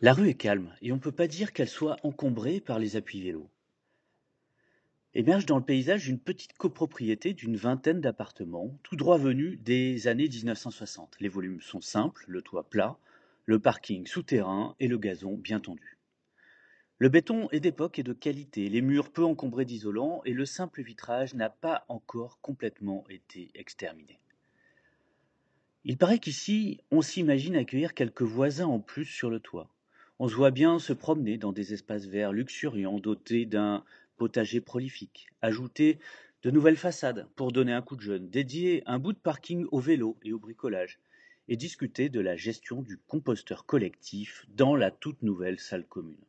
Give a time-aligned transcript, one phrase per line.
[0.00, 2.96] La rue est calme et on ne peut pas dire qu'elle soit encombrée par les
[2.96, 3.48] appuis vélos.
[5.14, 10.28] Émerge dans le paysage une petite copropriété d'une vingtaine d'appartements, tout droit venus des années
[10.28, 11.16] 1960.
[11.20, 12.98] Les volumes sont simples, le toit plat,
[13.46, 15.96] le parking souterrain et le gazon bien tendu.
[16.98, 20.82] Le béton est d'époque et de qualité, les murs peu encombrés d'isolants et le simple
[20.82, 24.18] vitrage n'a pas encore complètement été exterminé.
[25.84, 29.73] Il paraît qu'ici, on s'imagine accueillir quelques voisins en plus sur le toit.
[30.24, 33.84] On se voit bien se promener dans des espaces verts luxuriants dotés d'un
[34.16, 35.98] potager prolifique, ajouter
[36.42, 39.80] de nouvelles façades pour donner un coup de jeune, dédier un bout de parking au
[39.80, 40.98] vélo et au bricolage,
[41.48, 46.24] et discuter de la gestion du composteur collectif dans la toute nouvelle salle commune.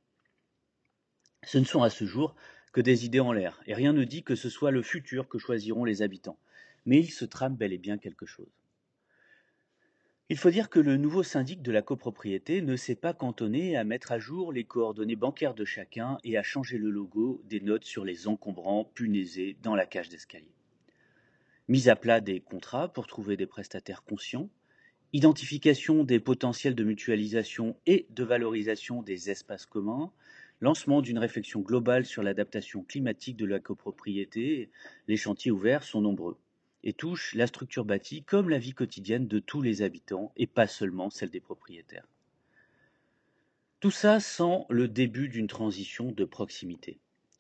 [1.46, 2.36] Ce ne sont à ce jour
[2.74, 5.40] que des idées en l'air, et rien ne dit que ce soit le futur que
[5.40, 6.38] choisiront les habitants,
[6.86, 8.52] mais il se trame bel et bien quelque chose.
[10.28, 13.84] Il faut dire que le nouveau syndic de la copropriété ne s'est pas cantonné à
[13.84, 17.84] mettre à jour les coordonnées bancaires de chacun et à changer le logo des notes
[17.84, 20.56] sur les encombrants punaisés dans la cage d'escalier.
[21.68, 24.50] Mise à plat des contrats pour trouver des prestataires conscients,
[25.14, 30.12] identification des potentiels de mutualisation et de valorisation des espaces communs,
[30.60, 34.72] lancement d'une réflexion globale sur l'adaptation climatique de la copropriété,
[35.08, 36.40] les chantiers ouverts sont nombreux
[36.86, 40.68] et touche la structure bâtie comme la vie quotidienne de tous les habitants et pas
[40.68, 42.08] seulement celle des propriétaires.
[43.80, 47.00] Tout ça sans le début d'une transition de proximité.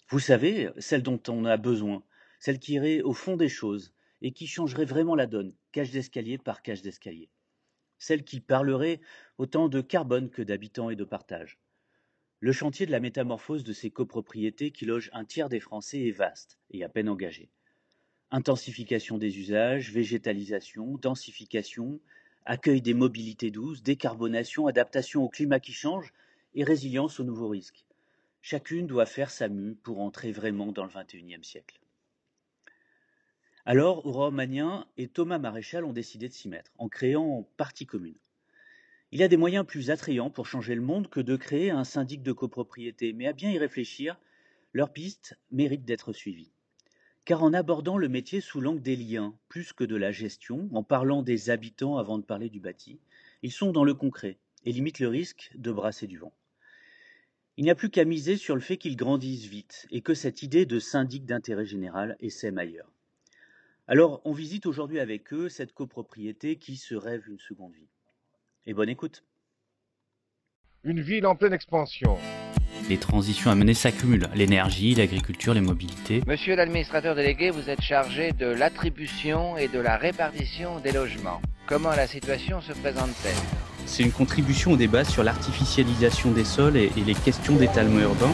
[0.09, 2.03] Vous savez, celle dont on a besoin,
[2.39, 6.39] celle qui irait au fond des choses et qui changerait vraiment la donne, cage d'escalier
[6.39, 7.29] par cage d'escalier.
[7.99, 8.99] Celle qui parlerait
[9.37, 11.59] autant de carbone que d'habitants et de partage.
[12.39, 16.11] Le chantier de la métamorphose de ces copropriétés qui logent un tiers des Français est
[16.11, 17.49] vaste et à peine engagé
[18.31, 21.99] intensification des usages, végétalisation, densification,
[22.45, 26.13] accueil des mobilités douces, décarbonation, adaptation au climat qui change
[26.53, 27.85] et résilience aux nouveaux risques.
[28.41, 31.79] Chacune doit faire sa mue pour entrer vraiment dans le XXIe siècle.
[33.65, 38.17] Alors, Aurore Magnien et Thomas Maréchal ont décidé de s'y mettre, en créant partie commune.
[39.11, 41.83] Il y a des moyens plus attrayants pour changer le monde que de créer un
[41.83, 44.19] syndic de copropriété, mais à bien y réfléchir,
[44.73, 46.51] leur piste mérite d'être suivie
[47.25, 50.83] car en abordant le métier sous l'angle des liens, plus que de la gestion, en
[50.83, 52.99] parlant des habitants avant de parler du bâti,
[53.41, 56.33] ils sont dans le concret et limitent le risque de brasser du vent.
[57.57, 60.43] Il n'y a plus qu'à miser sur le fait qu'ils grandissent vite et que cette
[60.43, 62.91] idée de syndic d'intérêt général essaime ailleurs.
[63.87, 67.87] Alors, on visite aujourd'hui avec eux cette copropriété qui se rêve une seconde vie.
[68.65, 69.23] Et bonne écoute.
[70.83, 72.17] Une ville en pleine expansion,
[72.89, 74.27] les transitions à mener s'accumulent.
[74.35, 76.21] L'énergie, l'agriculture, les mobilités.
[76.27, 81.41] Monsieur l'administrateur délégué, vous êtes chargé de l'attribution et de la répartition des logements.
[81.67, 83.33] Comment la situation se présente-t-elle?
[83.85, 88.33] C'est une contribution au débat sur l'artificialisation des sols et, les questions d'étalement urbain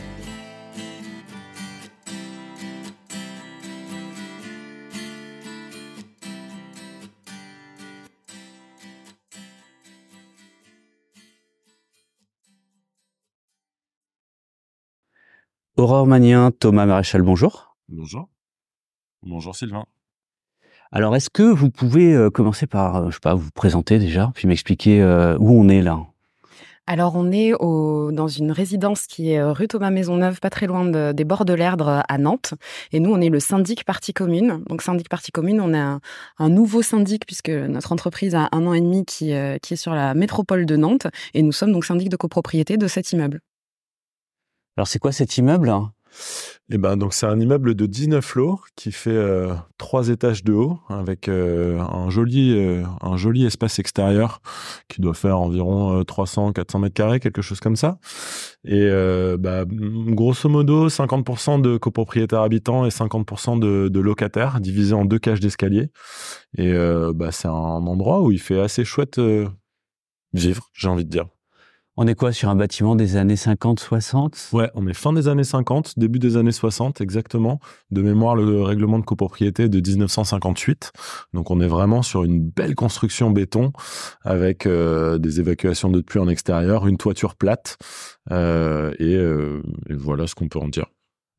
[15.77, 17.77] Aurore Magnien, Thomas Maréchal, bonjour.
[17.87, 18.27] Bonjour.
[19.23, 19.85] Bonjour Sylvain.
[20.91, 24.31] Alors, est-ce que vous pouvez euh, commencer par, euh, je sais pas, vous présenter déjà,
[24.35, 25.99] puis m'expliquer euh, où on est là?
[26.87, 31.23] Alors, on est dans une résidence qui est rue Thomas Maisonneuve, pas très loin des
[31.23, 32.55] bords de l'Erdre à Nantes.
[32.91, 34.63] Et nous, on est le syndic partie commune.
[34.67, 35.99] Donc, syndic partie commune, on est
[36.39, 39.31] un, nouveau syndic puisque notre entreprise a un an et demi qui,
[39.61, 41.07] qui est sur la métropole de Nantes.
[41.33, 43.41] Et nous sommes donc syndic de copropriété de cet immeuble.
[44.77, 45.71] Alors c'est quoi cet immeuble?
[46.73, 50.53] Eh ben donc c'est un immeuble de 19 lots qui fait euh, trois étages de
[50.53, 54.41] haut avec euh, un joli euh, un joli espace extérieur
[54.87, 57.99] qui doit faire environ 300 400 mètres carrés quelque chose comme ça.
[58.63, 58.89] Et
[59.39, 65.19] bah, grosso modo 50% de copropriétaires habitants et 50% de, de, locataires divisés en deux
[65.19, 65.89] cages d'escalier.
[66.57, 66.73] Et
[67.13, 69.19] bah, c'est un endroit où il fait assez chouette
[70.33, 71.25] vivre j'ai envie de dire
[71.97, 75.27] On est quoi sur un bâtiment des années 50, 60 Ouais, on est fin des
[75.27, 77.59] années 50, début des années 60 exactement.
[77.91, 80.93] De mémoire, le règlement de copropriété de 1958.
[81.33, 83.73] Donc on est vraiment sur une belle construction béton
[84.21, 87.77] avec euh, des évacuations de pluie en extérieur, une toiture plate
[88.31, 90.85] euh, et, euh, et, voilà ce qu'on peut en dire.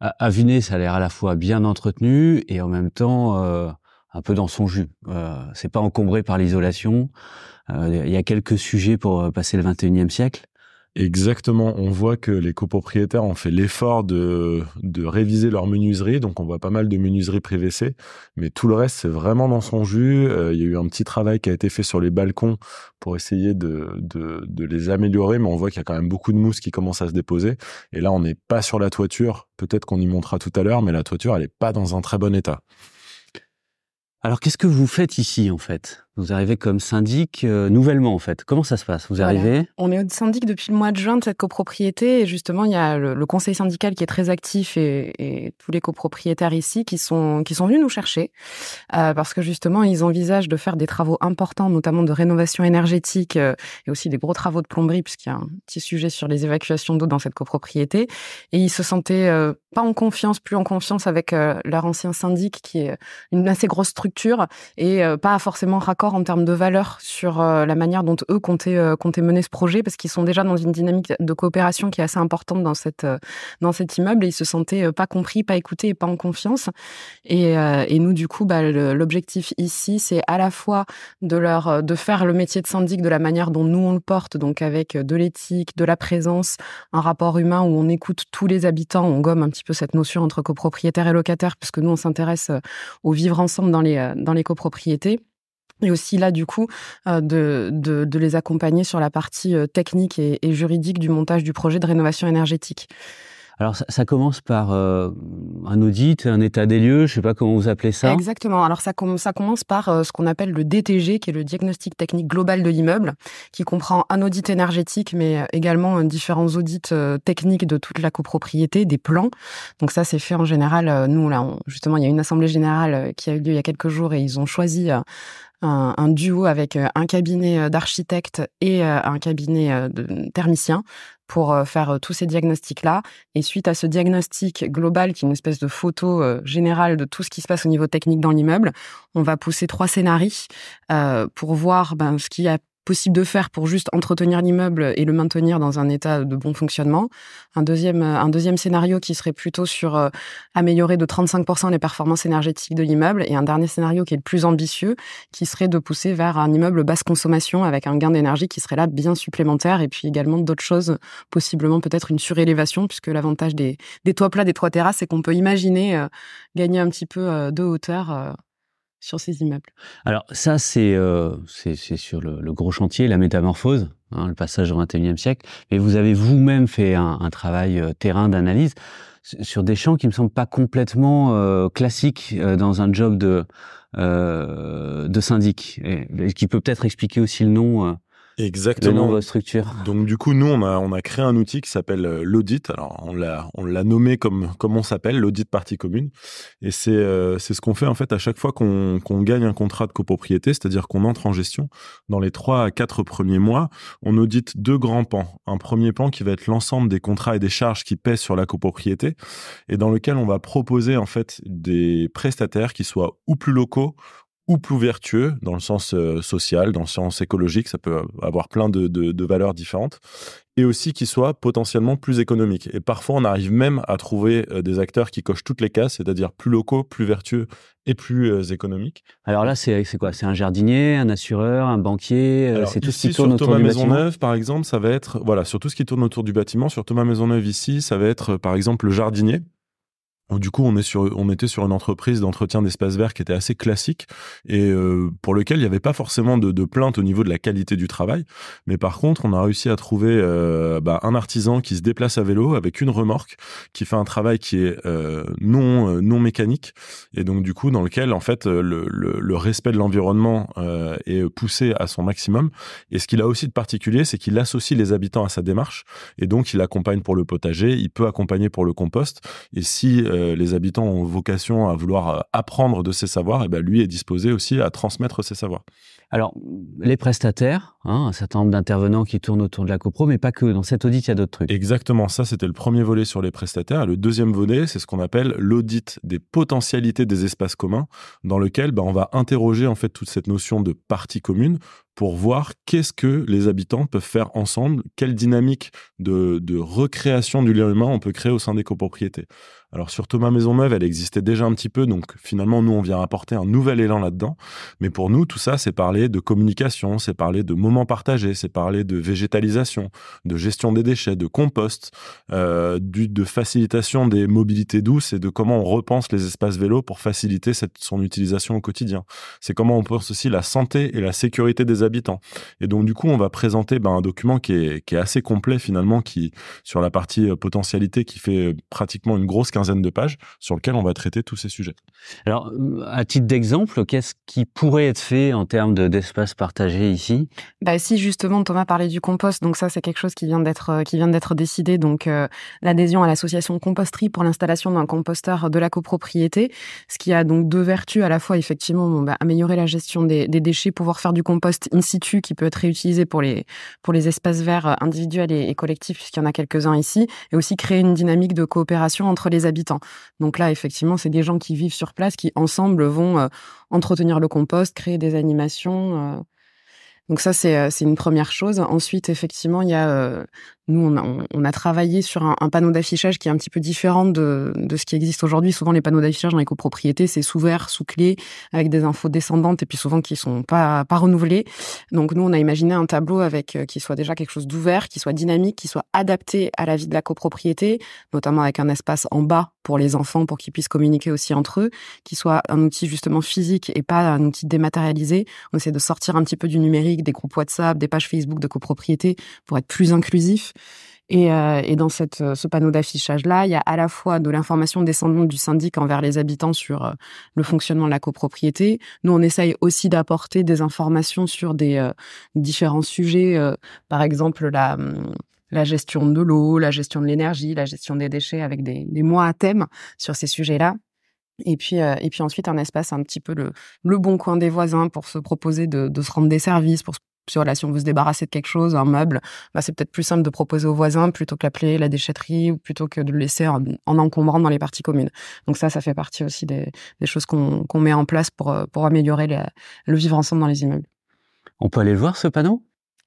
[0.01, 3.37] À, Vinay, ça a l'air à la fois bien entretenu et en même temps
[4.15, 4.89] un peu dans son jus.
[5.55, 7.09] C'est pas encombré par l'isolation.
[7.69, 10.47] Il y a quelques sujets pour passer le 21e siècle.
[10.95, 11.73] Exactement.
[11.79, 16.21] On voit que les copropriétaires ont fait l'effort de, de réviser leur menuiserie.
[16.21, 17.97] Donc, on voit pas mal de menuiserie PVC.
[18.37, 20.27] Mais tout le reste, c'est vraiment dans son jus.
[20.29, 22.59] Euh, il y a eu un petit travail qui a été fait sur les balcons
[23.01, 25.39] pour essayer de, de, de les améliorer.
[25.39, 27.13] Mais on voit qu'il y a quand même beaucoup de mousse qui commence à se
[27.13, 27.57] déposer.
[27.93, 29.49] Et là, on n'est pas sur la toiture.
[29.57, 32.03] Peut-être qu'on y montera tout à l'heure, mais la toiture, elle n'est pas dans un
[32.03, 32.61] très bon état.
[34.21, 36.05] Alors, qu'est-ce que vous faites ici, en fait?
[36.17, 38.45] Vous arrivez comme syndic euh, nouvellement, en fait.
[38.45, 39.07] Comment ça se passe?
[39.09, 39.67] Vous arrivez?
[39.79, 42.21] On est syndic depuis le mois de juin de cette copropriété.
[42.21, 45.81] Et justement, il y a le, conseil syndical qui est très actif et, tous les
[45.81, 48.31] copropriétaires ici qui sont, qui sont venus nous chercher.
[48.95, 53.37] Euh, parce que justement, ils envisagent de faire des travaux importants, notamment de rénovation énergétique
[53.37, 53.55] euh,
[53.87, 56.45] et aussi des gros travaux de plomberie, puisqu'il y a un petit sujet sur les
[56.45, 58.07] évacuations d'eau dans cette copropriété.
[58.53, 59.33] Et ils se sentaient
[59.75, 62.99] pas en confiance, plus en confiance avec leur ancien syndic, qui est
[63.31, 67.75] une assez grosse structure et pas forcément raccord en termes de valeur sur euh, la
[67.75, 70.73] manière dont eux comptaient, euh, comptaient mener ce projet parce qu'ils sont déjà dans une
[70.73, 73.07] dynamique de coopération qui est assez importante dans cette
[73.61, 76.71] dans cet immeuble et ils se sentaient pas compris, pas écoutés et pas en confiance.
[77.25, 80.85] Et, et nous du coup, bah, l'objectif ici, c'est à la fois
[81.23, 84.01] de leur de faire le métier de syndic de la manière dont nous on le
[84.01, 86.57] porte, donc avec de l'éthique, de la présence,
[86.93, 89.95] un rapport humain où on écoute tous les habitants, on gomme un petit peu cette
[89.95, 92.51] notion entre copropriétaires et locataires puisque nous on s'intéresse
[93.03, 95.21] au vivre ensemble dans les euh, dans les copropriétés.
[95.83, 96.69] Et aussi là, du coup,
[97.07, 101.79] euh, de, les accompagner sur la partie euh, technique et, juridique du montage du projet
[101.79, 102.89] de rénovation énergétique.
[103.63, 105.11] Alors ça, commence par euh,
[105.69, 108.13] un audit, un état des lieux, je sais pas comment vous appelez ça.
[108.13, 108.65] Exactement.
[108.65, 112.27] Alors ça, commence par euh, ce qu'on appelle le DTG, qui est le diagnostic technique
[112.27, 113.15] global de l'immeuble,
[113.53, 118.85] qui comprend un audit énergétique, mais également différents audits euh, techniques de toute la copropriété,
[118.85, 119.31] des plans.
[119.79, 121.07] Donc ça, c'est fait en général.
[121.09, 123.59] nous là, justement, il y a une assemblée générale qui a eu lieu il y
[123.59, 125.05] a quelques jours et ils ont choisi un,
[125.63, 130.83] un, duo avec un cabinet d'architectes et un cabinet de thermiciens
[131.33, 133.01] pour euh, faire euh, tous ces diagnostics-là.
[133.35, 137.07] Et suite à ce diagnostic global, qui est une espèce de photo euh, générale de
[137.07, 138.73] tout ce qui se passe au niveau technique dans l'immeuble,
[139.15, 140.29] on va pousser trois scénarios
[141.35, 145.13] pour voir ben, ce qui a possible de faire pour juste entretenir l'immeuble et le
[145.13, 147.09] maintenir dans un état de bon fonctionnement.
[147.55, 150.09] Un deuxième, un deuxième scénario qui serait plutôt sur euh,
[150.55, 154.23] améliorer de 35% les performances énergétiques de l'immeuble et un dernier scénario qui est le
[154.23, 154.97] plus ambitieux
[155.31, 158.77] qui serait de pousser vers un immeuble basse consommation avec un gain d'énergie qui serait
[158.77, 160.99] là bien supplémentaire et puis également d'autres choses,
[161.31, 165.23] possiblement peut-être une surélévation puisque l'avantage des, des toits plats, des toits terrasses, c'est qu'on
[165.23, 166.09] peut imaginer euh,
[166.57, 168.37] gagner un petit peu euh, de hauteur
[169.03, 169.69] sur ces immeubles.
[170.07, 174.79] Alors ça, c'est euh, sur le, le, gros chantier, la métamorphose, hein, le passage au
[174.79, 175.47] XXIe siècle.
[175.71, 178.75] Mais vous avez vous-même fait un, un, travail euh, terrain d'analyse
[179.23, 183.45] sur des champs qui me semblent pas complètement euh, classiques euh, dans un job de
[183.99, 187.99] euh, de syndic, et, qui peut peut-être expliquer aussi le nom
[188.43, 189.13] Exactement.
[189.13, 189.75] De structure.
[189.85, 192.71] Donc du coup, nous, on a, on a créé un outil qui s'appelle euh, l'audit.
[192.71, 196.11] Alors on l'a, on l'a nommé comme, comme on s'appelle, l'audit partie commune.
[196.61, 199.45] Et c'est, euh, c'est ce qu'on fait en fait à chaque fois qu'on, qu'on gagne
[199.45, 201.69] un contrat de copropriété, c'est-à-dire qu'on entre en gestion.
[202.09, 203.71] Dans les trois à quatre premiers mois,
[204.03, 205.41] on audite deux grands pans.
[205.47, 208.37] Un premier pan qui va être l'ensemble des contrats et des charges qui pèsent sur
[208.37, 209.17] la copropriété
[209.69, 213.95] et dans lequel on va proposer en fait des prestataires qui soient ou plus locaux
[214.49, 218.49] ou plus vertueux dans le sens euh, social, dans le sens écologique, ça peut avoir
[218.49, 220.01] plein de, de, de valeurs différentes,
[220.57, 222.69] et aussi qui soit potentiellement plus économique.
[222.73, 225.95] Et parfois, on arrive même à trouver euh, des acteurs qui cochent toutes les cases,
[225.95, 227.47] c'est-à-dire plus locaux, plus vertueux
[227.87, 229.05] et plus euh, économiques.
[229.25, 230.13] Alors là, c'est quoi?
[230.13, 233.65] C'est un jardinier, un assureur, un banquier C'est tout ce qui tourne autour Thomas du
[233.65, 236.69] Maisonneuve, par exemple, ça va être voilà sur tout ce qui tourne autour du bâtiment.
[236.69, 239.41] Sur Thomas Maisonneuve ici, ça va être par exemple le jardinier
[240.39, 243.33] du coup, on, est sur, on était sur une entreprise d'entretien d'espaces verts qui était
[243.33, 244.07] assez classique
[244.49, 247.39] et euh, pour lequel il n'y avait pas forcément de, plainte au niveau de la
[247.39, 248.25] qualité du travail.
[248.67, 252.19] Mais par contre, on a réussi à trouver euh, bah, un artisan qui se déplace
[252.19, 253.37] à vélo avec une remorque,
[253.73, 256.75] qui fait un travail qui est euh, non non mécanique
[257.15, 260.49] et donc du coup dans lequel en fait le, le, le respect de l'environnement
[261.07, 262.51] est poussé à son maximum.
[262.91, 265.85] Et ce qu'il a aussi de particulier, c'est qu'il associe les habitants à sa démarche
[266.19, 269.21] et donc il accompagne pour le potager, il peut accompagner pour le compost.
[269.55, 273.49] Et si euh, les habitants ont vocation à vouloir euh, apprendre de ces savoirs, et
[273.49, 275.65] ben lui est disposé aussi à transmettre ces savoirs.
[276.15, 276.35] Alors,
[276.79, 280.31] les prestataires, hein, un certain nombre d'intervenants qui tournent autour de la copro, mais pas
[280.31, 280.45] que.
[280.45, 281.51] Dans cet audit, il y a d'autres trucs.
[281.51, 283.87] Exactement, ça c'était le premier volet sur les prestataires.
[283.87, 287.87] Le deuxième volet, c'est ce qu'on appelle l'audit des potentialités des espaces communs,
[288.25, 291.59] dans lequel ben, on va interroger en fait toute cette notion de partie commune
[291.95, 297.55] pour voir qu'est-ce que les habitants peuvent faire ensemble, quelle dynamique de, de recréation du
[297.55, 299.27] lien humain on peut créer au sein des copropriétés.
[299.75, 303.01] Alors sur Thomas Maisonneuve, elle existait déjà un petit peu, donc finalement nous on vient
[303.01, 304.37] apporter un nouvel élan là-dedans.
[304.81, 308.51] Mais pour nous, tout ça, c'est parler de communication, c'est parler de moments partagés, c'est
[308.51, 309.89] parler de végétalisation,
[310.27, 311.91] de gestion des déchets, de compost,
[312.33, 317.01] euh, de facilitation des mobilités douces et de comment on repense les espaces vélos pour
[317.01, 319.05] faciliter son utilisation au quotidien.
[319.41, 322.21] C'est comment on pense aussi la santé et la sécurité des habitants.
[322.61, 325.23] Et donc du coup, on va présenter ben, un document qui est, qui est assez
[325.23, 326.31] complet finalement, qui
[326.63, 330.55] sur la partie euh, potentialité, qui fait euh, pratiquement une grosse quinzaine de pages sur
[330.55, 331.75] lequel on va traiter tous ces sujets.
[332.27, 332.53] Alors,
[332.87, 337.29] à titre d'exemple, qu'est-ce qui pourrait être fait en termes d'espace partagé ici?
[337.61, 340.83] Bah, Si justement Thomas parlait du compost, donc ça c'est quelque chose qui vient d'être
[340.85, 342.29] qui vient d'être décidé, donc euh,
[342.63, 346.53] l'adhésion à l'association Composterie pour l'installation d'un composteur de la copropriété,
[346.89, 350.29] ce qui a donc deux vertus à la fois effectivement bah, améliorer la gestion des,
[350.29, 353.47] des, déchets, pouvoir faire du compost in situ qui peut être réutilisé pour les
[353.83, 357.37] pour les espaces verts individuels et, et collectifs puisqu'il y en a quelques-uns ici, et
[357.37, 359.47] aussi créer une dynamique de coopération entre les
[360.21, 363.29] Donc là, effectivement, c'est des gens qui vivent sur place, qui ensemble vont euh,
[363.71, 366.25] entretenir le compost, créer des animations.
[367.09, 367.09] Euh.
[367.09, 368.61] Donc ça, c'est une première chose.
[368.61, 370.25] Ensuite, effectivement, il y a
[370.69, 370.97] nous,
[371.35, 374.77] on a, travaillé sur un, panneau d'affichage qui est un petit peu différent de, de
[374.77, 375.53] ce qui existe aujourd'hui.
[375.53, 378.15] Souvent, les panneaux d'affichage dans les copropriétés, c'est sous verre, sous clé,
[378.53, 381.45] avec des infos descendantes et puis souvent qui sont pas, pas renouvelées.
[381.91, 385.01] Donc, nous, on a imaginé un tableau avec qui soit déjà quelque chose d'ouvert, qui
[385.01, 387.81] soit dynamique, qui soit adapté à la vie de la copropriété,
[388.13, 391.61] notamment avec un espace en bas pour les enfants, pour qu'ils puissent communiquer aussi entre
[391.61, 391.71] eux,
[392.05, 395.27] qui soit un outil justement physique et pas un outil dématérialisé.
[395.53, 398.39] On essaie de sortir un petit peu du numérique, des groupes WhatsApp, des pages Facebook
[398.39, 400.53] de copropriété pour être plus inclusif.
[401.09, 404.83] Et, euh, dans cette, ce panneau d'affichage-là, il y a à la fois de l'information
[404.83, 406.93] descendante du syndic envers les habitants sur euh,
[407.35, 408.79] le fonctionnement de la copropriété.
[409.05, 411.93] Nous, on essaye aussi d'apporter des informations sur des euh,
[412.35, 413.39] différents sujets,
[413.89, 414.79] par exemple la,
[415.51, 419.27] la gestion de l'eau, la gestion de l'énergie, la gestion des déchets, avec des mois
[419.27, 419.67] à thème
[419.99, 420.77] sur ces sujets-là.
[421.45, 423.53] Et puis, et puis ensuite, un espace un petit peu le,
[423.85, 426.95] le bon coin des voisins pour se proposer de, se rendre des services, pour
[427.31, 429.21] sur là, si on veut se débarrasser de quelque chose, un meuble,
[429.55, 432.59] bah, c'est peut-être plus simple de proposer aux voisins plutôt que l'appeler la déchetterie ou
[432.59, 435.11] plutôt que de le laisser en, encombrant dans les parties communes.
[435.47, 436.73] Donc ça, ça fait partie aussi des,
[437.05, 439.29] choses qu'on met en place pour, pour améliorer
[439.87, 440.87] le vivre ensemble dans les immeubles.
[441.61, 442.63] On peut aller le voir, ce panneau?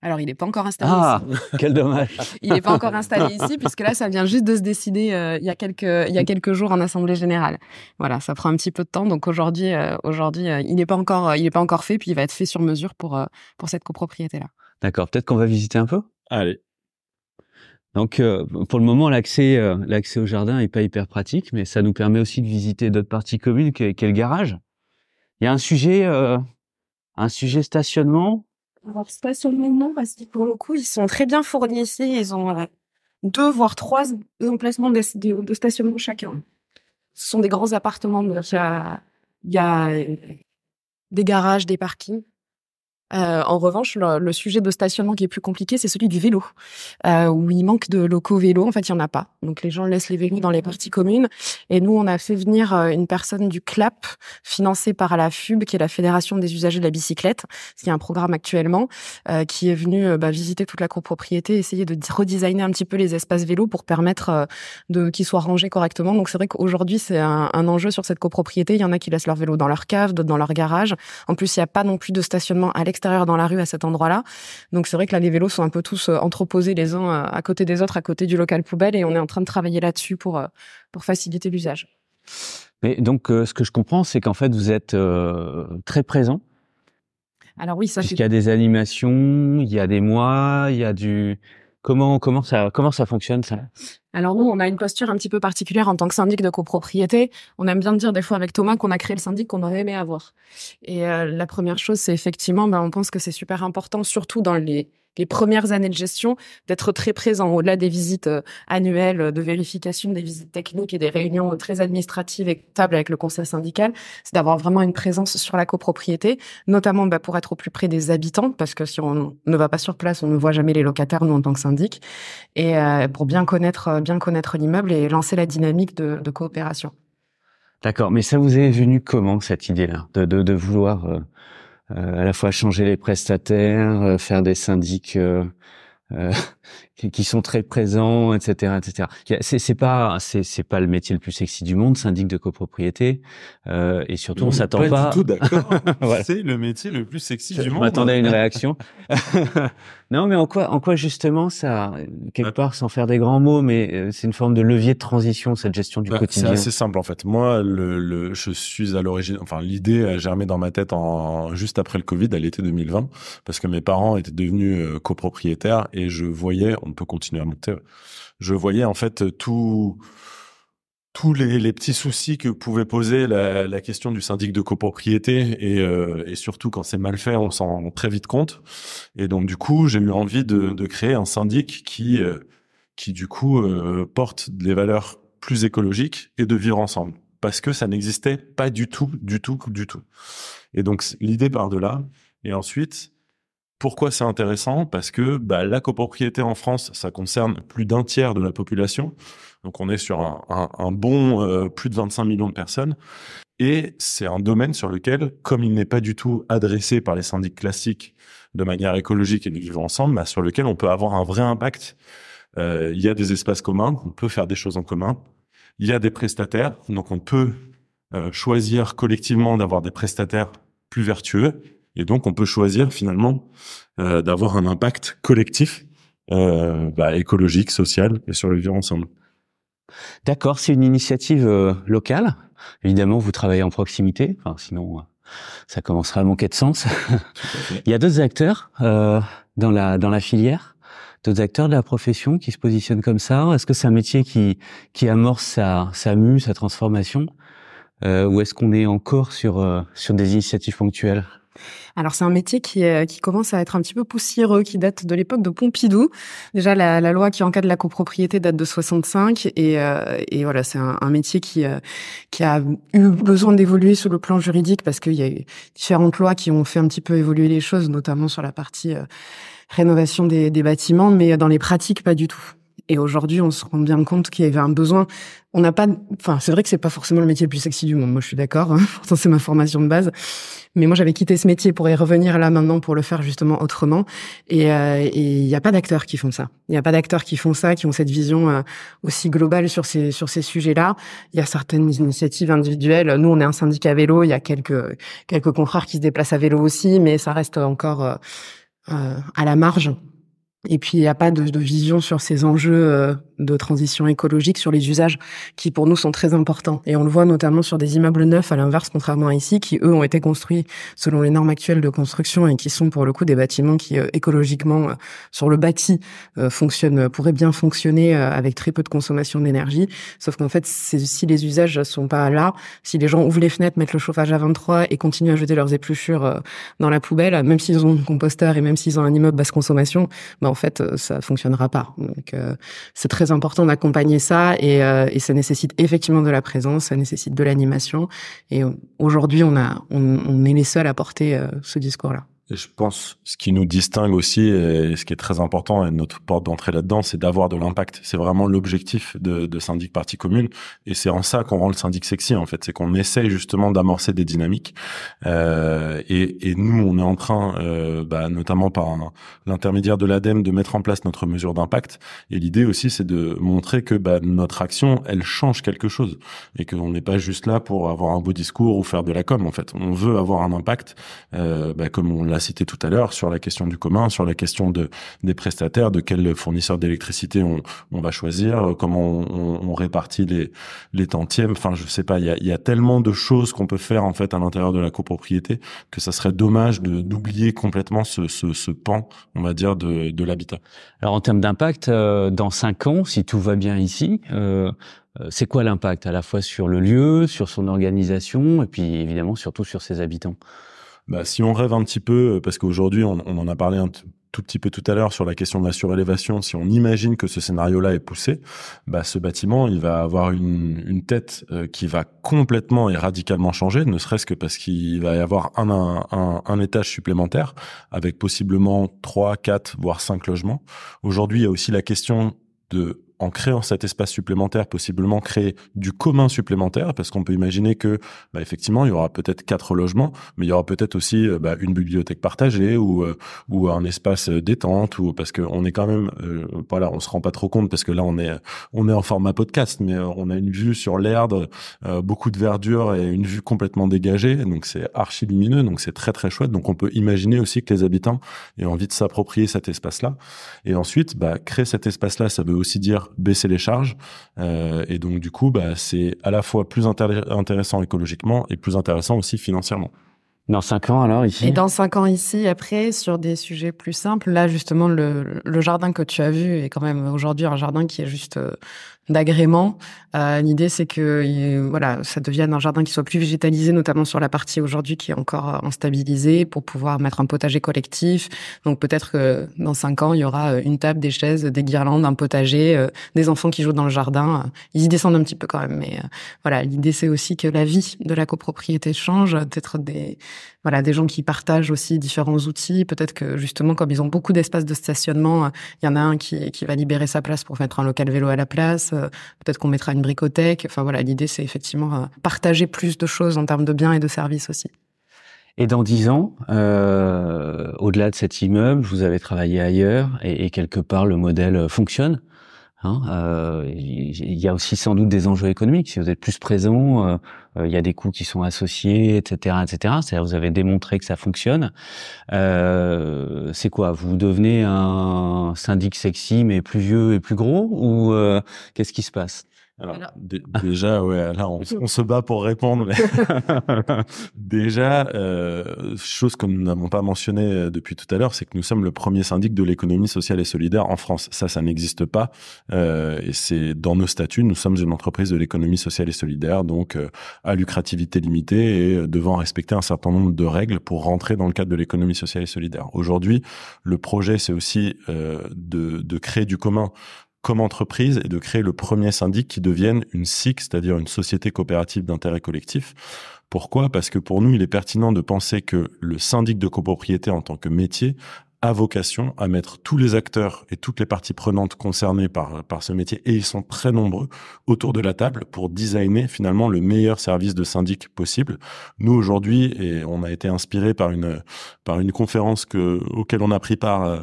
[0.06, 1.42] Alors, il n'est pas encore installé ah, ici.
[1.58, 2.16] quel dommage.
[2.44, 5.40] il n'est pas encore installé ici, puisque là, ça vient juste de se décider euh,
[5.42, 7.58] il, y a quelques, il y a quelques jours en Assemblée Générale.
[7.98, 9.08] Voilà, ça prend un petit peu de temps.
[9.08, 12.12] Donc aujourd'hui, euh, aujourd'hui euh, il n'est pas, encore, il n'est pas encore fait, puis
[12.12, 13.20] il va être fait sur mesure pour,
[13.58, 14.46] pour cette copropriété-là.
[14.80, 16.04] D'accord, peut-être qu'on va visiter un peu?
[16.30, 16.62] Allez.
[17.96, 18.22] Donc,
[18.70, 22.20] pour le moment, l'accès, l'accès au jardin n'est pas hyper pratique, mais ça nous permet
[22.20, 24.56] aussi de visiter d'autres parties communes qu'est le garage.
[25.42, 28.45] Il y a un sujet, un sujet stationnement
[28.88, 32.20] alors, stationnement, non, parce que pour le coup, ils sont très bien fournis ici.
[32.20, 32.65] Ils ont euh,
[33.24, 34.06] deux, voire trois
[34.44, 35.01] emplacements de,
[35.54, 36.44] stationnement chacun.
[37.13, 38.22] Ce sont des grands appartements.
[38.22, 39.01] Donc, il y a,
[39.44, 40.15] il y a euh,
[41.12, 42.24] des garages, des parkings.
[43.14, 46.44] Euh, en revanche, le, sujet de stationnement qui est plus compliqué, c'est celui du vélo,
[47.06, 48.68] euh, où il manque de locaux vélo.
[48.68, 49.28] En fait, il y en a pas.
[49.44, 51.28] Donc les gens laissent les vélos dans les parties communes.
[51.70, 54.08] Et nous, on a fait venir euh, une personne du CLAP,
[54.44, 57.44] financée par la FUB, qui est la Fédération des usagers de la bicyclette,
[57.78, 58.88] qui est un programme actuellement,
[59.48, 63.16] qui est venu bah, visiter toute la copropriété, essayer de redesigner un petit peu les
[63.16, 64.48] espaces vélos pour permettre
[65.14, 66.14] qu'ils soient rangés correctement.
[66.14, 68.76] Donc c'est vrai qu'aujourd'hui, c'est un, un, enjeu sur cette copropriété.
[68.76, 70.96] Il y en a qui laissent leur vélo dans leur cave, d'autres dans leur garage.
[71.28, 73.60] En plus, il n'y a pas non plus de stationnement à l'extérieur dans la rue
[73.60, 74.24] à cet endroit-là.
[74.72, 77.08] Donc c'est vrai que là, les vélos sont un peu tous euh, entreposés les uns
[77.08, 79.42] euh, à côté des autres, à côté du local poubelle, et on est en train
[79.42, 80.48] de travailler là-dessus pour, euh,
[80.92, 81.88] pour faciliter l'usage.
[82.84, 84.96] Mais donc, ce que je comprends, c'est qu'en fait, vous êtes
[85.86, 86.42] très présent.
[87.58, 88.02] Alors oui, ça.
[88.02, 91.40] Il y a des animations, il y a des mois, il y a du.
[91.86, 93.60] Comment comment ça comment ça fonctionne ça?
[94.12, 96.50] Alors nous, on a une posture un petit peu particulière en tant que syndic de
[96.50, 97.30] copropriété.
[97.60, 99.82] On aime bien dire des fois avec Thomas qu'on a créé le syndic qu'on aurait
[99.82, 100.34] aimé avoir.
[100.82, 104.42] Et euh, la première chose, c'est effectivement, ben, on pense que c'est super important, surtout
[104.42, 109.32] dans les les premières années de gestion, d'être très présent au-delà des visites euh, annuelles
[109.32, 113.46] de vérification, des visites techniques et des réunions très administratives et comptables avec le conseil
[113.46, 113.94] syndical,
[114.24, 117.88] c'est d'avoir vraiment une présence sur la copropriété, notamment bah, pour être au plus près
[117.88, 120.74] des habitants, parce que si on ne va pas sur place, on ne voit jamais
[120.74, 122.02] les locataires, nous en tant que syndic,
[122.56, 126.92] et euh, pour bien connaître, bien connaître l'immeuble et lancer la dynamique de, coopération.
[127.82, 131.20] D'accord, mais ça vous est venu comment cette idée-là, de, vouloir euh, euh,
[131.89, 135.18] à la fois changer les prestataires, euh, faire des syndics
[137.12, 139.10] qui sont très présents, etc., etc.
[139.42, 142.38] C'est, c'est pas, c'est, c'est pas le métier le plus sexy du monde, syndic de
[142.38, 143.22] copropriété,
[143.68, 144.90] euh, et surtout on s'attend pas.
[144.90, 145.70] Pas du tout d'accord.
[146.02, 146.24] voilà.
[146.24, 147.82] C'est le métier le plus sexy Je du monde.
[147.82, 148.78] m'attendais à une réaction.
[150.12, 151.94] non, mais en quoi, en quoi justement ça,
[152.34, 155.00] quelque part, sans faire des grands mots, mais euh, c'est une forme de levier de
[155.00, 156.48] transition cette gestion du Bah, quotidien?
[156.48, 157.26] C'est assez simple en fait.
[157.26, 159.38] Moi, le, le, je suis à l'origine.
[159.42, 163.10] Enfin, l'idée a germé dans ma tête en juste après le Covid, à l'été 2020,
[163.44, 167.46] parce que mes parents étaient devenus euh, copropriétaires et je voyais, on peut continuer à
[167.46, 167.75] monter.
[168.40, 169.98] Je voyais en fait tout
[171.16, 176.25] tous les, petits soucis que pouvait poser la, question du syndic de copropriété et, euh,
[176.28, 178.62] et surtout quand c'est mal fait, on s'en rend très vite compte.
[179.16, 182.40] Et donc du coup, j'ai eu envie de, créer un syndic qui euh,
[182.98, 187.72] qui du coup euh, porte des valeurs plus écologiques et de vivre ensemble parce que
[187.72, 190.02] ça n'existait pas du tout, du tout, du tout.
[190.74, 192.04] Et donc l'idée part de là.
[192.44, 193.14] Et ensuite,
[193.79, 194.86] pourquoi c'est intéressant?
[194.86, 199.13] Parce que bah, la copropriété en France, ça concerne plus d'un tiers de la population.
[199.63, 202.96] Donc on est sur un, bon euh, plus de 25 millions de personnes.
[203.60, 207.22] Et c'est un domaine sur lequel, comme il n'est pas du tout adressé par les
[207.22, 208.15] syndics classiques
[208.53, 211.41] de manière écologique et de vivre ensemble, bah, sur lequel on peut avoir un vrai
[211.41, 211.98] impact.
[212.58, 215.17] Euh, il y a des espaces communs, on peut faire des choses en commun.
[215.79, 217.53] Il y a des prestataires, donc on peut
[218.13, 220.51] euh, choisir collectivement d'avoir des prestataires
[220.89, 221.62] plus vertueux.
[221.96, 223.48] Et donc on peut choisir finalement
[224.00, 225.86] euh, d'avoir un impact collectif,
[226.32, 229.08] euh, bah, écologique, social et sur le vivre ensemble.
[230.25, 232.36] D'accord, c'est une initiative euh, locale.
[232.84, 235.02] Évidemment, vous travaillez en proximité, enfin, sinon euh,
[235.68, 236.86] ça commencera à manquer de sens.
[237.86, 239.22] Il y a d'autres acteurs euh,
[239.58, 240.75] dans la dans la filière,
[241.24, 243.52] d'autres acteurs de la profession qui se positionnent comme ça?
[243.54, 244.60] Est-ce que c'est un métier qui
[244.94, 247.28] qui amorce sa sa mue, sa transformation,
[248.04, 251.25] euh, ou est-ce qu'on est encore sur euh, sur des initiatives ponctuelles?
[251.96, 254.78] Alors c'est un métier qui, euh, qui commence à être un petit peu poussiéreux, qui
[254.78, 256.10] date de l'époque de Pompidou.
[256.54, 260.80] Déjà la, loi qui encadre la copropriété date de 65 et, euh, et voilà c'est
[260.80, 261.80] un, métier qui euh,
[262.32, 262.62] qui a
[262.94, 266.51] eu besoin d'évoluer sur le plan juridique parce qu'il y a eu différentes lois qui
[266.51, 268.96] ont fait un petit peu évoluer les choses, notamment sur la partie
[269.70, 272.56] rénovation des bâtiments, mais dans les pratiques pas du tout.
[272.88, 275.08] Et aujourd'hui, on se rend bien compte qu'il y avait un besoin.
[275.54, 275.88] On n'a pas,
[276.20, 278.12] enfin, c'est vrai que c'est pas forcément le métier le plus sexy du monde.
[278.12, 278.74] Moi, je suis d'accord.
[278.74, 278.80] Hein.
[278.96, 280.12] Pourtant, c'est ma formation de base.
[280.76, 283.62] Mais moi, j'avais quitté ce métier pour y revenir là maintenant pour le faire justement
[283.62, 284.06] autrement.
[284.50, 286.50] Et euh, il n'y a pas d'acteurs qui font ça.
[286.68, 288.62] Il n'y a pas d'acteurs qui font ça, qui ont cette vision euh,
[289.02, 290.96] aussi globale sur ces sur ces sujets-là.
[291.34, 293.16] Il y a certaines initiatives individuelles.
[293.16, 294.24] Nous, on est un syndicat vélo.
[294.24, 297.58] Il y a quelques quelques confrères qui se déplacent à vélo aussi, mais ça reste
[297.58, 298.16] encore euh,
[298.90, 299.92] euh, à la marge.
[300.70, 304.58] Et puis, il n'y a pas de, vision sur ces enjeux euh, de transition écologique,
[304.58, 305.18] sur les usages
[305.56, 306.82] qui, pour nous, sont très importants.
[306.86, 309.80] Et on le voit notamment sur des immeubles neufs, à l'inverse, contrairement à ici, qui,
[309.82, 313.14] eux, ont été construits selon les normes actuelles de construction et qui sont, pour le
[313.14, 314.94] coup, des bâtiments qui, euh, écologiquement, euh,
[315.32, 316.00] sur le bâti,
[316.50, 319.88] fonctionnent, pourraient bien fonctionner avec très peu de consommation d'énergie.
[320.20, 323.78] Sauf qu'en fait, si les usages sont pas là, si les gens ouvrent les fenêtres,
[323.78, 326.42] mettent le chauffage à 23 et continuent à jeter leurs épluchures
[326.80, 329.51] dans la poubelle, même s'ils ont un composteur et même s'ils ont un immeuble basse
[329.51, 330.10] consommation,
[330.42, 331.94] ben, en fait, ça fonctionnera pas.
[331.98, 332.55] Donc, euh,
[332.94, 336.96] c'est très important d'accompagner ça et, euh, et, ça nécessite effectivement de la présence, ça
[336.96, 338.07] nécessite de l'animation.
[338.51, 338.61] Et
[338.98, 342.25] aujourd'hui, on a, on, on, est les seuls à porter euh, ce discours-là.
[342.51, 346.22] Je pense ce qui nous distingue aussi et ce qui est très important et notre
[346.22, 348.00] porte d'entrée là-dedans, c'est d'avoir de l'impact.
[348.03, 350.50] C'est vraiment l'objectif de, de syndic partie commune.
[350.86, 353.72] Et c'est en ça qu'on rend le syndic sexy en fait, c'est qu'on essaye justement
[353.72, 354.75] d'amorcer des dynamiques.
[355.25, 358.96] Euh, et, et, nous on est en train, euh, bah, notamment par
[359.48, 362.00] l'intermédiaire de l'ADEME, de mettre en place notre mesure d'impact.
[362.29, 366.20] Et l'idée aussi c'est de montrer que bah, notre action elle change quelque chose.
[366.60, 369.24] Et qu'on n'est pas juste là pour avoir un beau discours ou faire de la
[369.24, 369.72] com en fait.
[369.74, 370.96] On veut avoir un impact
[371.34, 374.26] euh, bah, comme on l'a cité tout à l'heure, sur la question du commun, sur
[374.26, 374.90] la question de,
[375.24, 380.52] des prestataires, de quel fournisseur d'électricité on, on, va choisir, comment on, répartit les,
[380.94, 381.52] les tantièmes.
[381.52, 384.34] Enfin, je sais pas, il y a, tellement de choses qu'on peut faire en fait
[384.34, 385.60] à l'intérieur de la copropriété
[385.92, 390.58] que ça serait dommage d'oublier complètement ce, ce, pan, on va dire, de, de l'habitat.
[391.02, 394.72] Alors en termes d'impact, euh, dans cinq ans, si tout va bien ici, euh,
[395.30, 396.08] c'est quoi l'impact?
[396.08, 400.02] À la fois sur le lieu, sur son organisation et puis évidemment surtout sur ses
[400.02, 400.36] habitants
[401.07, 404.41] bah, si on rêve un petit peu, parce qu'aujourd'hui, on, en a parlé un tout
[404.41, 407.27] petit peu tout à l'heure sur la question de la surélévation, si on imagine que
[407.27, 408.41] ce scénario-là est poussé,
[408.85, 413.53] bah, ce bâtiment, il va avoir une, une tête euh, qui va complètement et radicalement
[413.53, 417.55] changer, ne serait-ce que parce qu'il va y avoir un, un, un, un, étage supplémentaire
[417.91, 420.63] avec possiblement trois, quatre, voire cinq logements.
[421.01, 422.35] Aujourd'hui, il y a aussi la question
[422.72, 427.75] de en créant cet espace supplémentaire, possiblement créer du commun supplémentaire, parce qu'on peut imaginer
[427.75, 428.00] que,
[428.34, 431.40] bah, effectivement, il y aura peut-être quatre logements, mais il y aura peut-être aussi euh,
[431.40, 433.18] bah, une bibliothèque partagée ou euh,
[433.50, 437.22] ou un espace détente, ou parce qu'on est quand même, euh, voilà, on se rend
[437.22, 438.32] pas trop compte parce que là on est
[438.74, 441.50] on est en format podcast, mais on a une vue sur l'Erdre,
[442.04, 446.12] beaucoup de verdure et une vue complètement dégagée, donc c'est archi lumineux, donc c'est très
[446.12, 446.51] très chouette.
[446.51, 448.20] Donc on peut imaginer aussi que les habitants
[448.58, 450.18] aient envie de s'approprier cet espace-là,
[450.66, 453.96] et ensuite, bah, créer cet espace-là, ça veut aussi dire baisser les charges.
[454.37, 458.75] Euh, et donc, du coup, bah, c'est à la fois plus intéressant écologiquement et plus
[458.75, 459.91] intéressant aussi financièrement.
[460.48, 461.48] Dans cinq ans, alors, ici?
[461.48, 465.61] Et dans cinq ans, ici, après, sur des sujets plus simples, là, justement, le, le
[465.61, 468.39] jardin que tu as vu est quand même aujourd'hui un jardin qui est juste
[469.09, 469.77] euh, d'agrément.
[470.15, 474.20] Euh, L'idée, c'est que voilà, ça devienne un jardin qui soit plus végétalisé, notamment sur
[474.20, 478.29] la partie aujourd'hui qui est encore instabilisée, pour pouvoir mettre un potager collectif.
[478.63, 481.63] Donc peut-être que dans cinq ans, il y aura euh, une table, des chaises, des
[481.63, 484.51] guirlandes, un potager, euh, des enfants qui jouent dans le jardin.
[484.74, 486.07] Ils y descendent un petit peu quand même, mais euh,
[486.44, 490.18] voilà, l'idée c'est aussi que la vie de la copropriété change, peut-être des
[490.65, 492.85] voilà des gens qui partagent aussi différents outils.
[492.85, 496.18] Peut-être que justement, comme ils ont beaucoup d'espace de stationnement, il y en a un
[496.18, 498.95] qui, qui va libérer sa place pour mettre un local vélo à la place euh,
[499.00, 500.66] peut-être qu'on mettra une bricothèque.
[500.70, 504.00] Enfin voilà, l'idée c'est effectivement euh, partager plus de choses en termes de biens et
[504.00, 504.70] de services aussi.
[505.58, 510.81] Et dans dix ans, euh, au-delà de cet immeuble, vous avez travaillé ailleurs et, quelque
[510.81, 512.20] part le modèle fonctionne.
[512.86, 515.90] Hein, euh, il y a aussi sans doute des enjeux économiques.
[515.90, 517.18] Si vous êtes plus présent, euh, euh,
[517.63, 519.96] il y a des coûts qui sont associés, etc., etc.
[520.01, 521.72] C'est-à-dire vous avez démontré que ça fonctionne.
[522.31, 523.91] c'est quoi?
[523.91, 527.68] Vous devenez un syndic sexy mais plus vieux et plus gros?
[527.72, 528.13] Ou
[528.74, 529.46] qu'est-ce qui se passe?
[529.77, 529.98] Alors,
[530.64, 532.85] déjà, ouais, là, on, se bat pour répondre.
[532.85, 532.96] Mais
[534.35, 538.55] déjà, euh, chose que nous n'avons pas mentionné euh, depuis tout à l'heure, c'est que
[538.55, 541.27] nous sommes le premier syndic de l'économie sociale et solidaire en France.
[541.31, 542.31] Ça, ça n'existe pas.
[542.72, 546.64] Euh, et c'est dans nos statuts, nous sommes une entreprise de l'économie sociale et solidaire,
[546.64, 547.09] donc euh,
[547.44, 551.53] à lucrativité limitée et devant respecter un certain nombre de règles pour rentrer dans le
[551.53, 552.88] cadre de l'économie sociale et solidaire.
[552.94, 553.42] Aujourd'hui,
[553.83, 556.94] le projet, c'est aussi euh, de, de créer du commun
[557.46, 561.51] comme entreprise et de créer le premier syndic qui devienne une SIC, c'est-à-dire une société
[561.51, 562.96] coopérative d'intérêt collectif.
[563.51, 563.90] Pourquoi?
[563.90, 567.44] Parce que pour nous, il est pertinent de penser que le syndic de copropriété en
[567.44, 568.16] tant que métier
[568.66, 572.84] a vocation à mettre tous les acteurs et toutes les parties prenantes concernées par, par
[572.84, 574.28] ce métier, et ils sont très nombreux,
[574.68, 578.58] autour de la table pour designer finalement le meilleur service de syndic possible.
[579.00, 581.44] Nous, aujourd'hui, et on a été inspiré par une,
[581.84, 584.20] par une conférence que, auquel on a pris part euh,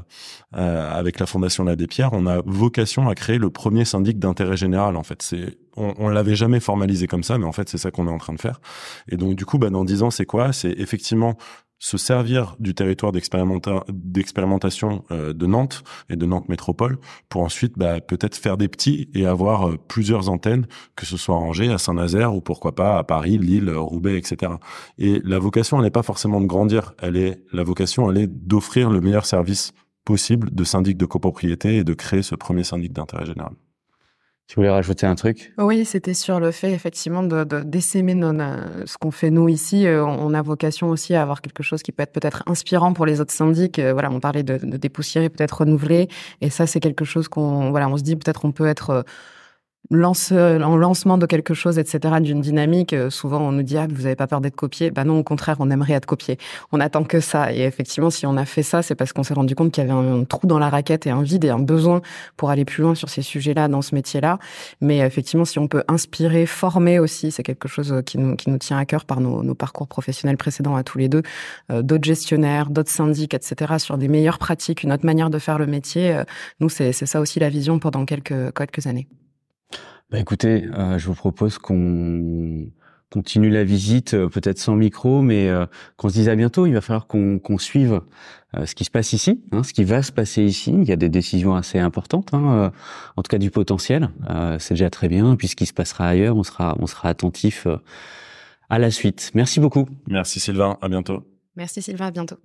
[0.56, 4.56] euh, avec la Fondation L'Abbé Pierre, on a vocation à créer le premier syndic d'intérêt
[4.56, 5.22] général, en fait.
[5.22, 8.10] C'est, on, on l'avait jamais formalisé comme ça, mais en fait, c'est ça qu'on est
[8.10, 8.60] en train de faire.
[9.08, 10.52] Et donc, du coup, bah, dans dix ans, c'est quoi?
[10.52, 11.36] C'est effectivement
[11.82, 16.96] se servir du territoire d'expérimentation euh, de Nantes et de Nantes Métropole
[17.28, 21.34] pour ensuite bah, peut-être faire des petits et avoir euh, plusieurs antennes, que ce soit
[21.34, 24.52] à Angers, à Saint-Nazaire ou pourquoi pas à Paris, Lille, Roubaix, etc.
[24.98, 28.28] Et la vocation, elle n'est pas forcément de grandir, elle est la vocation, elle est
[28.28, 29.72] d'offrir le meilleur service
[30.04, 33.54] possible de syndic de copropriété et de créer ce premier syndic d'intérêt général.
[34.52, 35.54] Tu voulais rajouter un truc?
[35.56, 39.86] Oui, c'était sur le fait effectivement de, de euh, ce qu'on fait nous ici.
[39.86, 43.06] Euh, on a vocation aussi à avoir quelque chose qui peut être peut-être inspirant pour
[43.06, 43.78] les autres syndics.
[43.78, 46.08] Euh, voilà, on parlait de, de dépoussiérer, peut-être renouveler,
[46.42, 49.06] et ça c'est quelque chose qu'on voilà, on se dit peut-être on peut être
[49.92, 53.86] lance, en lancement de quelque chose, etc., d'une dynamique, euh, souvent on nous dit ah
[53.90, 54.90] vous avez pas peur d'être copié.
[54.90, 56.38] Bah non, au contraire, on aimerait être copié.
[56.72, 57.52] On attend que ça.
[57.52, 59.90] Et effectivement, si on a fait ça, c'est parce qu'on s'est rendu compte qu'il y
[59.90, 62.00] avait un, trou dans la raquette et un vide et un besoin
[62.36, 64.38] pour aller plus loin sur ces sujets-là, dans ce métier-là.
[64.80, 68.58] Mais effectivement, si on peut inspirer, former aussi, c'est quelque chose qui nous qui nous
[68.58, 71.22] tient à cœur par nos, nos parcours professionnels précédents à tous les deux,
[71.70, 75.58] euh, d'autres gestionnaires, d'autres syndics, etc., sur des meilleures pratiques, une autre manière de faire
[75.58, 76.12] le métier.
[76.12, 76.24] Euh,
[76.60, 79.08] nous, c'est c'est ça aussi la vision pendant quelques quelques années.
[80.12, 82.66] Bah écoutez, euh, je vous propose qu'on
[83.10, 85.64] continue la visite, euh, peut-être sans micro, mais euh,
[85.96, 86.66] qu'on se dise à bientôt.
[86.66, 88.02] Il va falloir qu'on suive
[88.66, 90.70] ce qui se passe ici, hein, ce qui va se passer ici.
[90.70, 92.70] Il y a des décisions assez importantes, hein,
[93.16, 94.10] en tout cas du potentiel.
[94.58, 95.34] C'est déjà très bien.
[95.36, 97.66] Puis ce qui se passera ailleurs, on sera, on sera attentif
[98.68, 99.30] à la suite.
[99.34, 99.88] Merci beaucoup.
[100.06, 100.76] Merci Sylvain.
[100.82, 101.24] À bientôt.
[101.56, 102.08] Merci Sylvain.
[102.08, 102.36] À bientôt.